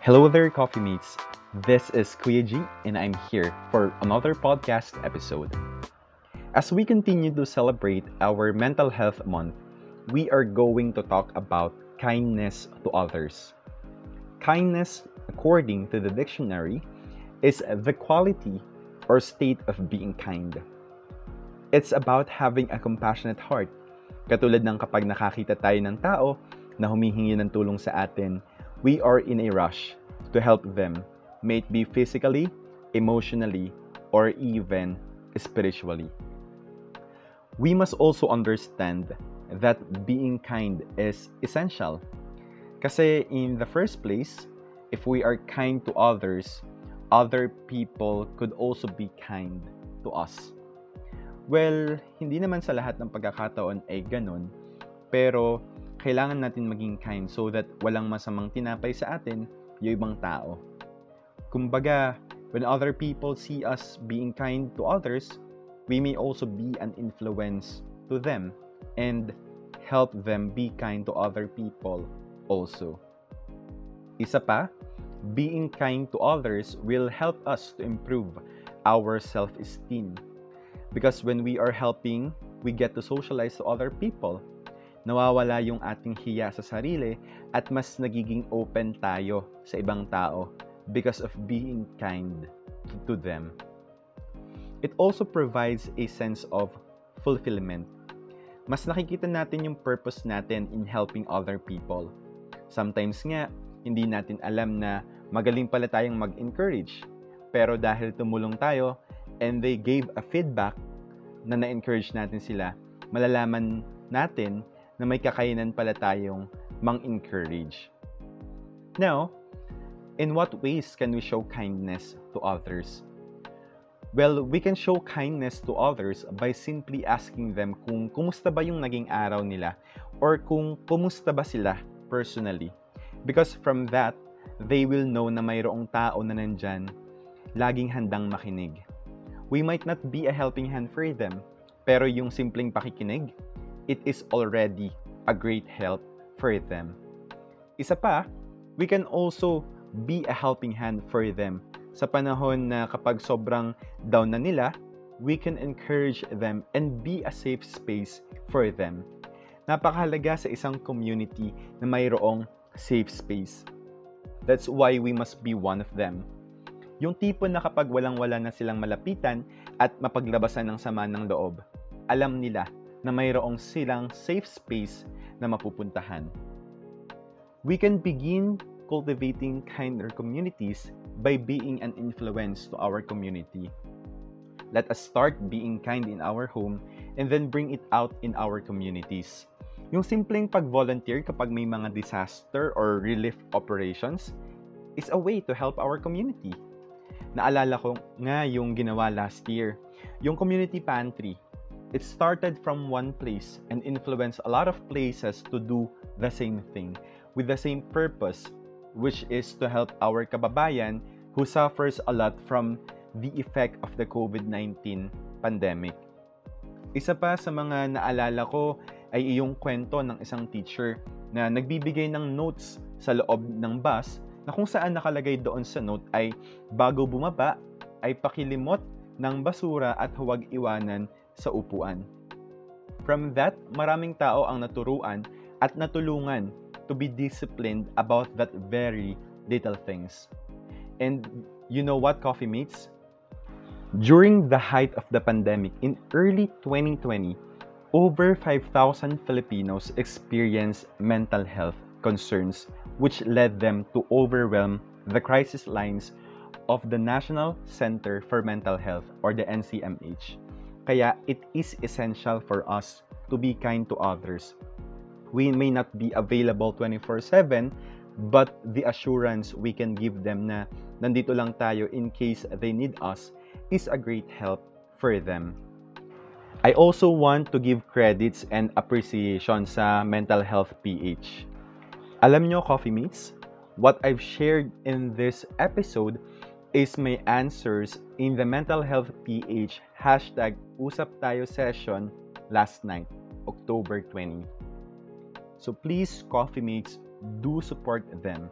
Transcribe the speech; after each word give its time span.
Hello 0.00 0.32
there, 0.32 0.48
coffee 0.48 0.80
mates. 0.80 1.20
This 1.68 1.92
is 1.92 2.16
Kuya 2.24 2.40
and 2.88 2.96
I'm 2.96 3.12
here 3.28 3.52
for 3.68 3.92
another 4.00 4.32
podcast 4.32 4.96
episode. 5.04 5.52
As 6.56 6.72
we 6.72 6.88
continue 6.88 7.28
to 7.36 7.44
celebrate 7.44 8.08
our 8.24 8.56
Mental 8.56 8.88
Health 8.88 9.20
Month, 9.28 9.52
we 10.08 10.32
are 10.32 10.40
going 10.40 10.96
to 10.96 11.04
talk 11.04 11.36
about 11.36 11.76
kindness 12.00 12.72
to 12.80 12.88
others. 12.96 13.52
Kindness, 14.40 15.04
according 15.28 15.92
to 15.92 16.00
the 16.00 16.08
dictionary, 16.08 16.80
is 17.44 17.60
the 17.60 17.92
quality 17.92 18.56
or 19.04 19.20
state 19.20 19.60
of 19.68 19.92
being 19.92 20.16
kind. 20.16 20.56
It's 21.76 21.92
about 21.92 22.24
having 22.32 22.72
a 22.72 22.80
compassionate 22.80 23.36
heart. 23.36 23.68
Katulad 24.32 24.64
ng 24.64 24.80
kapag 24.80 25.04
nakakita 25.04 25.60
tayo 25.60 25.76
ng 25.76 26.00
tao 26.00 26.40
na 26.80 26.88
humihingi 26.88 27.36
ng 27.36 27.52
tulong 27.52 27.76
sa 27.76 28.08
atin, 28.08 28.40
we 28.82 29.00
are 29.00 29.20
in 29.20 29.40
a 29.40 29.50
rush 29.50 29.96
to 30.32 30.40
help 30.40 30.64
them, 30.74 31.04
may 31.42 31.58
it 31.58 31.72
be 31.72 31.84
physically, 31.84 32.48
emotionally, 32.94 33.72
or 34.12 34.30
even 34.40 34.96
spiritually. 35.36 36.08
We 37.58 37.74
must 37.74 37.94
also 37.94 38.28
understand 38.28 39.12
that 39.60 40.06
being 40.06 40.38
kind 40.38 40.82
is 40.96 41.30
essential. 41.42 42.00
Kasi 42.80 43.26
in 43.30 43.58
the 43.58 43.66
first 43.66 44.02
place, 44.02 44.46
if 44.92 45.06
we 45.06 45.22
are 45.22 45.36
kind 45.36 45.84
to 45.84 45.92
others, 45.94 46.62
other 47.12 47.52
people 47.66 48.26
could 48.38 48.52
also 48.52 48.88
be 48.88 49.10
kind 49.20 49.60
to 50.04 50.10
us. 50.10 50.52
Well, 51.50 51.98
hindi 52.22 52.38
naman 52.40 52.62
sa 52.62 52.72
lahat 52.72 52.96
ng 53.02 53.10
pagkakataon 53.10 53.82
ay 53.90 54.06
ganun, 54.06 54.48
pero 55.10 55.60
kailangan 56.00 56.40
natin 56.40 56.66
maging 56.66 56.96
kind 56.98 57.28
so 57.28 57.52
that 57.52 57.68
walang 57.84 58.08
masamang 58.08 58.48
tinapay 58.50 58.90
sa 58.90 59.20
atin 59.20 59.44
yung 59.84 59.96
ibang 60.00 60.14
tao. 60.24 60.56
Kumbaga, 61.52 62.16
when 62.50 62.64
other 62.64 62.92
people 62.92 63.36
see 63.36 63.62
us 63.62 64.00
being 64.08 64.32
kind 64.32 64.72
to 64.76 64.88
others, 64.88 65.38
we 65.86 66.00
may 66.00 66.16
also 66.16 66.46
be 66.46 66.72
an 66.80 66.96
influence 66.96 67.84
to 68.08 68.18
them 68.18 68.52
and 68.96 69.34
help 69.84 70.14
them 70.24 70.50
be 70.50 70.72
kind 70.78 71.04
to 71.04 71.12
other 71.12 71.46
people 71.46 72.06
also. 72.48 72.98
Isa 74.20 74.38
pa, 74.38 74.68
being 75.34 75.68
kind 75.68 76.08
to 76.12 76.18
others 76.20 76.76
will 76.82 77.08
help 77.08 77.36
us 77.44 77.72
to 77.76 77.84
improve 77.84 78.36
our 78.84 79.20
self-esteem 79.20 80.16
Because 80.92 81.22
when 81.22 81.44
we 81.44 81.58
are 81.58 81.70
helping, 81.70 82.34
we 82.62 82.72
get 82.72 82.94
to 82.94 83.02
socialize 83.02 83.56
to 83.56 83.64
other 83.64 83.90
people. 83.90 84.42
Nawawala 85.08 85.64
yung 85.64 85.80
ating 85.80 86.12
hiya 86.20 86.52
sa 86.52 86.60
sarili 86.60 87.16
at 87.56 87.72
mas 87.72 87.96
nagiging 87.96 88.44
open 88.52 88.92
tayo 89.00 89.48
sa 89.64 89.80
ibang 89.80 90.04
tao 90.12 90.52
because 90.92 91.24
of 91.24 91.32
being 91.48 91.88
kind 91.96 92.44
to 93.08 93.16
them. 93.16 93.54
It 94.80 94.92
also 94.96 95.24
provides 95.24 95.92
a 95.96 96.08
sense 96.08 96.44
of 96.52 96.72
fulfillment. 97.20 97.84
Mas 98.68 98.84
nakikita 98.84 99.28
natin 99.28 99.66
yung 99.66 99.76
purpose 99.76 100.24
natin 100.24 100.68
in 100.72 100.84
helping 100.84 101.24
other 101.28 101.56
people. 101.60 102.08
Sometimes 102.70 103.20
nga, 103.26 103.48
hindi 103.82 104.04
natin 104.04 104.36
alam 104.44 104.80
na 104.80 105.00
magaling 105.32 105.68
pala 105.68 105.88
tayong 105.88 106.16
mag-encourage. 106.16 107.04
Pero 107.50 107.74
dahil 107.74 108.14
tumulong 108.14 108.54
tayo, 108.56 109.00
and 109.40 109.64
they 109.64 109.74
gave 109.74 110.06
a 110.14 110.22
feedback 110.22 110.76
na 111.42 111.56
na-encourage 111.56 112.12
natin 112.12 112.38
sila, 112.38 112.76
malalaman 113.10 113.82
natin 114.12 114.62
na 115.00 115.08
may 115.08 115.16
kakayanan 115.16 115.72
pala 115.72 115.96
tayong 115.96 116.44
mang-encourage. 116.84 117.88
Now, 119.00 119.32
in 120.20 120.36
what 120.36 120.52
ways 120.60 120.92
can 120.92 121.16
we 121.16 121.24
show 121.24 121.40
kindness 121.48 122.20
to 122.36 122.44
others? 122.44 123.00
Well, 124.12 124.44
we 124.44 124.60
can 124.60 124.76
show 124.76 125.00
kindness 125.00 125.64
to 125.64 125.72
others 125.72 126.28
by 126.36 126.52
simply 126.52 127.08
asking 127.08 127.56
them 127.56 127.80
kung 127.88 128.12
kumusta 128.12 128.52
ba 128.52 128.60
yung 128.60 128.84
naging 128.84 129.08
araw 129.08 129.40
nila 129.40 129.80
or 130.20 130.36
kung 130.36 130.76
kumusta 130.84 131.32
ba 131.32 131.48
sila 131.48 131.80
personally. 132.12 132.68
Because 133.24 133.56
from 133.64 133.88
that, 133.88 134.12
they 134.68 134.84
will 134.84 135.08
know 135.08 135.32
na 135.32 135.40
mayroong 135.40 135.88
tao 135.88 136.20
na 136.20 136.36
nandyan, 136.36 136.92
laging 137.56 137.88
handang 137.88 138.28
makinig 138.28 138.84
we 139.50 139.60
might 139.62 139.84
not 139.84 139.98
be 140.10 140.30
a 140.30 140.32
helping 140.32 140.64
hand 140.64 140.88
for 140.94 141.04
them, 141.12 141.42
pero 141.84 142.06
yung 142.06 142.30
simpleng 142.30 142.70
pakikinig, 142.70 143.34
it 143.88 144.00
is 144.04 144.24
already 144.32 144.92
a 145.28 145.34
great 145.34 145.64
help 145.68 146.02
for 146.36 146.58
them. 146.58 146.96
Isa 147.80 147.96
pa, 147.96 148.26
we 148.76 148.84
can 148.84 149.04
also 149.08 149.64
be 150.08 150.24
a 150.28 150.34
helping 150.34 150.72
hand 150.72 151.00
for 151.08 151.28
them. 151.32 151.60
Sa 151.96 152.06
panahon 152.06 152.70
na 152.70 152.86
kapag 152.86 153.20
sobrang 153.20 153.72
down 154.08 154.32
na 154.32 154.40
nila, 154.40 154.72
we 155.20 155.36
can 155.36 155.60
encourage 155.60 156.24
them 156.40 156.64
and 156.72 157.04
be 157.04 157.20
a 157.28 157.32
safe 157.32 157.60
space 157.60 158.24
for 158.48 158.72
them. 158.72 159.04
Napakahalaga 159.68 160.40
sa 160.40 160.48
isang 160.48 160.80
community 160.80 161.52
na 161.78 161.86
mayroong 161.86 162.48
safe 162.74 163.12
space. 163.12 163.62
That's 164.48 164.66
why 164.66 164.96
we 164.96 165.12
must 165.12 165.44
be 165.44 165.52
one 165.52 165.84
of 165.84 165.90
them. 165.92 166.24
Yung 167.00 167.16
tipo 167.16 167.48
na 167.48 167.60
kapag 167.60 167.88
walang-wala 167.88 168.40
na 168.40 168.52
silang 168.52 168.80
malapitan 168.80 169.44
at 169.80 169.92
mapaglabasan 170.00 170.68
ng 170.68 170.78
sama 170.80 171.04
ng 171.08 171.28
loob, 171.28 171.60
alam 172.08 172.40
nila 172.40 172.68
na 173.04 173.12
mayroong 173.12 173.56
silang 173.56 174.08
safe 174.12 174.44
space 174.44 175.04
na 175.40 175.48
mapupuntahan. 175.48 176.28
We 177.64 177.76
can 177.76 178.00
begin 178.00 178.60
cultivating 178.88 179.62
kinder 179.68 180.10
communities 180.12 180.92
by 181.20 181.36
being 181.36 181.80
an 181.84 181.92
influence 181.96 182.66
to 182.72 182.76
our 182.80 183.00
community. 183.04 183.68
Let 184.72 184.88
us 184.88 185.02
start 185.02 185.50
being 185.50 185.82
kind 185.82 186.06
in 186.06 186.22
our 186.22 186.46
home 186.46 186.80
and 187.18 187.28
then 187.28 187.50
bring 187.50 187.74
it 187.74 187.82
out 187.92 188.14
in 188.22 188.34
our 188.38 188.62
communities. 188.62 189.46
Yung 189.90 190.06
simpleng 190.06 190.46
pag-volunteer 190.46 191.26
kapag 191.26 191.50
may 191.50 191.66
mga 191.66 191.90
disaster 191.92 192.70
or 192.78 193.02
relief 193.02 193.34
operations 193.52 194.32
is 194.94 195.10
a 195.10 195.18
way 195.18 195.42
to 195.42 195.52
help 195.52 195.76
our 195.82 195.98
community 195.98 196.54
naalala 197.34 197.78
ko 197.78 197.94
nga 198.18 198.42
yung 198.46 198.74
ginawa 198.74 199.10
last 199.10 199.46
year. 199.46 199.78
Yung 200.24 200.34
community 200.34 200.82
pantry. 200.82 201.38
It 201.90 202.06
started 202.06 202.54
from 202.62 202.86
one 202.86 203.10
place 203.18 203.58
and 203.74 203.82
influenced 203.82 204.38
a 204.46 204.50
lot 204.50 204.70
of 204.70 204.78
places 204.86 205.42
to 205.50 205.58
do 205.58 205.90
the 206.22 206.30
same 206.30 206.62
thing 206.70 206.94
with 207.34 207.50
the 207.50 207.58
same 207.58 207.82
purpose, 207.90 208.54
which 208.94 209.26
is 209.26 209.58
to 209.58 209.66
help 209.66 209.90
our 209.98 210.22
kababayan 210.22 211.02
who 211.34 211.42
suffers 211.42 211.98
a 212.06 212.12
lot 212.14 212.38
from 212.46 212.78
the 213.18 213.34
effect 213.34 213.78
of 213.82 213.90
the 213.98 214.06
COVID-19 214.06 215.10
pandemic. 215.42 215.98
Isa 216.94 217.14
pa 217.14 217.34
sa 217.34 217.50
mga 217.50 217.98
naalala 217.98 218.46
ko 218.46 218.78
ay 219.10 219.26
iyong 219.26 219.58
kwento 219.58 219.98
ng 219.98 220.18
isang 220.22 220.46
teacher 220.46 221.02
na 221.34 221.50
nagbibigay 221.50 222.06
ng 222.10 222.34
notes 222.34 222.78
sa 223.02 223.18
loob 223.18 223.42
ng 223.42 223.82
bus 223.82 224.22
na 224.46 224.54
kung 224.54 224.66
saan 224.66 224.94
nakalagay 224.94 225.38
doon 225.38 225.66
sa 225.66 225.82
note 225.82 226.06
ay 226.14 226.30
bago 226.74 227.02
bumaba 227.06 227.58
ay 228.02 228.14
pakilimot 228.14 228.82
ng 229.18 229.42
basura 229.42 229.94
at 229.98 230.14
huwag 230.14 230.46
iwanan 230.54 231.10
sa 231.40 231.48
upuan. 231.48 232.04
From 233.08 233.32
that, 233.32 233.56
maraming 233.72 234.20
tao 234.20 234.44
ang 234.44 234.60
naturuan 234.60 235.24
at 235.64 235.72
natulungan 235.72 236.52
to 236.84 236.92
be 236.92 237.08
disciplined 237.08 237.88
about 237.96 238.28
that 238.36 238.52
very 238.68 239.16
little 239.48 239.74
things. 239.88 240.28
And 241.00 241.24
you 241.72 241.80
know 241.80 241.96
what, 241.96 242.20
coffee 242.20 242.46
mates? 242.46 242.92
During 244.04 244.46
the 244.46 244.60
height 244.60 244.94
of 244.94 245.08
the 245.10 245.18
pandemic 245.18 245.72
in 245.82 245.96
early 246.12 246.52
2020, 246.62 247.34
over 247.92 248.36
5,000 248.36 249.18
Filipinos 249.26 249.90
experienced 249.96 250.86
mental 251.00 251.42
health 251.42 251.74
concerns 252.02 252.68
which 252.98 253.24
led 253.26 253.58
them 253.58 253.84
to 253.92 254.06
overwhelm 254.12 254.80
the 255.06 255.20
crisis 255.20 255.66
lines 255.66 256.12
of 256.68 256.78
the 256.88 256.98
National 256.98 257.56
Center 257.64 258.22
for 258.28 258.42
Mental 258.42 258.76
Health 258.76 259.04
or 259.22 259.34
the 259.34 259.42
NCMH. 259.42 260.38
Kaya 260.86 261.16
it 261.26 261.44
is 261.54 261.76
essential 261.82 262.40
for 262.40 262.64
us 262.68 263.02
to 263.28 263.36
be 263.36 263.54
kind 263.54 263.88
to 263.88 263.96
others. 264.00 264.54
We 265.32 265.52
may 265.52 265.70
not 265.70 265.92
be 265.94 266.10
available 266.16 266.72
24/7, 266.74 267.70
but 268.32 268.58
the 268.74 268.82
assurance 268.84 269.54
we 269.54 269.72
can 269.72 269.94
give 269.94 270.26
them 270.26 270.50
na 270.50 270.66
nandito 270.98 271.30
lang 271.32 271.54
tayo 271.54 271.86
in 271.94 272.10
case 272.10 272.44
they 272.58 272.74
need 272.74 272.98
us 273.00 273.32
is 273.70 273.86
a 273.86 273.96
great 273.96 274.26
help 274.26 274.60
for 274.98 275.22
them. 275.22 275.54
I 276.60 276.76
also 276.76 277.08
want 277.08 277.48
to 277.56 277.58
give 277.62 277.88
credits 277.88 278.44
and 278.52 278.68
appreciation 278.76 279.64
sa 279.64 280.04
Mental 280.04 280.44
Health 280.44 280.76
PH. 280.84 281.48
Alam 282.20 282.52
nyo, 282.52 282.60
coffee 282.60 282.92
mates, 282.92 283.32
what 283.80 283.96
I've 284.04 284.20
shared 284.20 284.68
in 284.84 285.16
this 285.16 285.48
episode 285.56 286.20
is 286.72 286.96
my 286.96 287.18
answers 287.26 287.98
in 288.18 288.36
the 288.36 288.44
Mental 288.44 288.80
Health 288.80 289.10
PH 289.24 289.82
hashtag 289.98 290.54
Usap 290.78 291.10
Tayo 291.18 291.42
session 291.42 292.12
last 292.50 292.84
night, 292.84 293.10
October 293.48 294.00
20. 294.00 294.46
So 295.58 295.72
please, 295.72 296.22
coffee 296.30 296.60
mates, 296.60 297.00
do 297.42 297.60
support 297.60 298.06
them. 298.22 298.50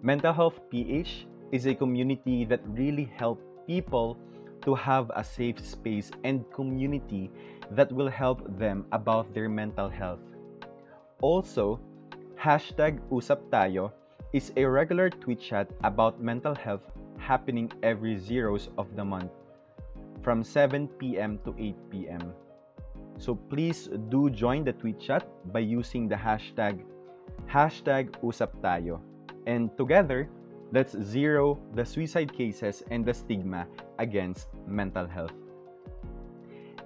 Mental 0.00 0.32
Health 0.32 0.58
PH 0.70 1.26
is 1.52 1.66
a 1.66 1.74
community 1.74 2.46
that 2.46 2.64
really 2.72 3.12
help 3.16 3.36
people 3.66 4.16
to 4.64 4.74
have 4.74 5.12
a 5.14 5.22
safe 5.22 5.60
space 5.60 6.10
and 6.24 6.48
community 6.56 7.30
that 7.72 7.92
will 7.92 8.08
help 8.08 8.40
them 8.56 8.86
about 8.92 9.28
their 9.34 9.50
mental 9.50 9.90
health. 9.90 10.24
Also, 11.20 11.78
hashtag 12.40 12.96
Usap 13.12 13.44
Tayo 13.52 13.92
is 14.34 14.50
a 14.56 14.64
regular 14.66 15.08
tweet 15.08 15.40
chat 15.40 15.70
about 15.84 16.20
mental 16.20 16.56
health 16.56 16.82
happening 17.18 17.70
every 17.84 18.18
zeros 18.18 18.68
of 18.76 18.90
the 18.96 19.04
month 19.04 19.30
from 20.22 20.42
7 20.42 20.88
p.m. 20.98 21.38
to 21.46 21.54
8 21.56 21.76
p.m. 21.88 22.34
So 23.16 23.36
please 23.36 23.88
do 24.10 24.28
join 24.28 24.64
the 24.64 24.72
tweet 24.72 24.98
chat 24.98 25.22
by 25.52 25.60
using 25.60 26.08
the 26.08 26.16
hashtag 26.18 26.82
hashtag 27.46 28.10
Usap 28.26 28.58
Tayo. 28.58 28.98
And 29.46 29.70
together, 29.78 30.28
let's 30.72 30.98
zero 30.98 31.60
the 31.74 31.86
suicide 31.86 32.34
cases 32.34 32.82
and 32.90 33.06
the 33.06 33.14
stigma 33.14 33.68
against 34.00 34.48
mental 34.66 35.06
health. 35.06 35.38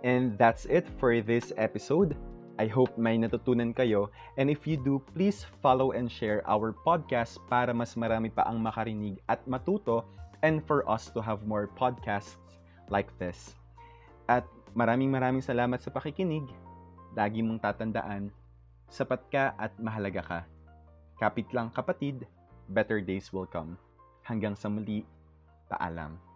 And 0.05 0.37
that's 0.37 0.67
it 0.67 0.87
for 1.01 1.23
this 1.23 1.51
episode. 1.57 2.15
I 2.59 2.67
hope 2.67 2.99
may 2.99 3.15
natutunan 3.15 3.71
kayo. 3.71 4.11
And 4.35 4.51
if 4.51 4.67
you 4.67 4.75
do, 4.75 4.99
please 5.15 5.47
follow 5.63 5.95
and 5.95 6.11
share 6.11 6.43
our 6.51 6.75
podcast 6.75 7.39
para 7.47 7.71
mas 7.71 7.95
marami 7.95 8.35
pa 8.35 8.43
ang 8.51 8.59
makarinig 8.59 9.23
at 9.31 9.39
matuto 9.47 10.03
and 10.43 10.63
for 10.67 10.83
us 10.91 11.11
to 11.15 11.23
have 11.23 11.47
more 11.47 11.71
podcasts 11.79 12.35
like 12.91 13.11
this. 13.23 13.55
At 14.27 14.45
maraming 14.75 15.09
maraming 15.15 15.43
salamat 15.43 15.79
sa 15.79 15.95
pakikinig. 15.95 16.51
Lagi 17.15 17.41
mong 17.41 17.63
tatandaan, 17.63 18.35
sapat 18.91 19.23
ka 19.31 19.45
at 19.57 19.73
mahalaga 19.79 20.23
ka. 20.23 20.41
Kapit 21.19 21.51
lang 21.55 21.71
kapatid, 21.71 22.27
better 22.75 22.99
days 22.99 23.31
will 23.31 23.49
come. 23.49 23.79
Hanggang 24.27 24.59
sa 24.59 24.69
muli, 24.69 25.07
paalam. 25.71 26.28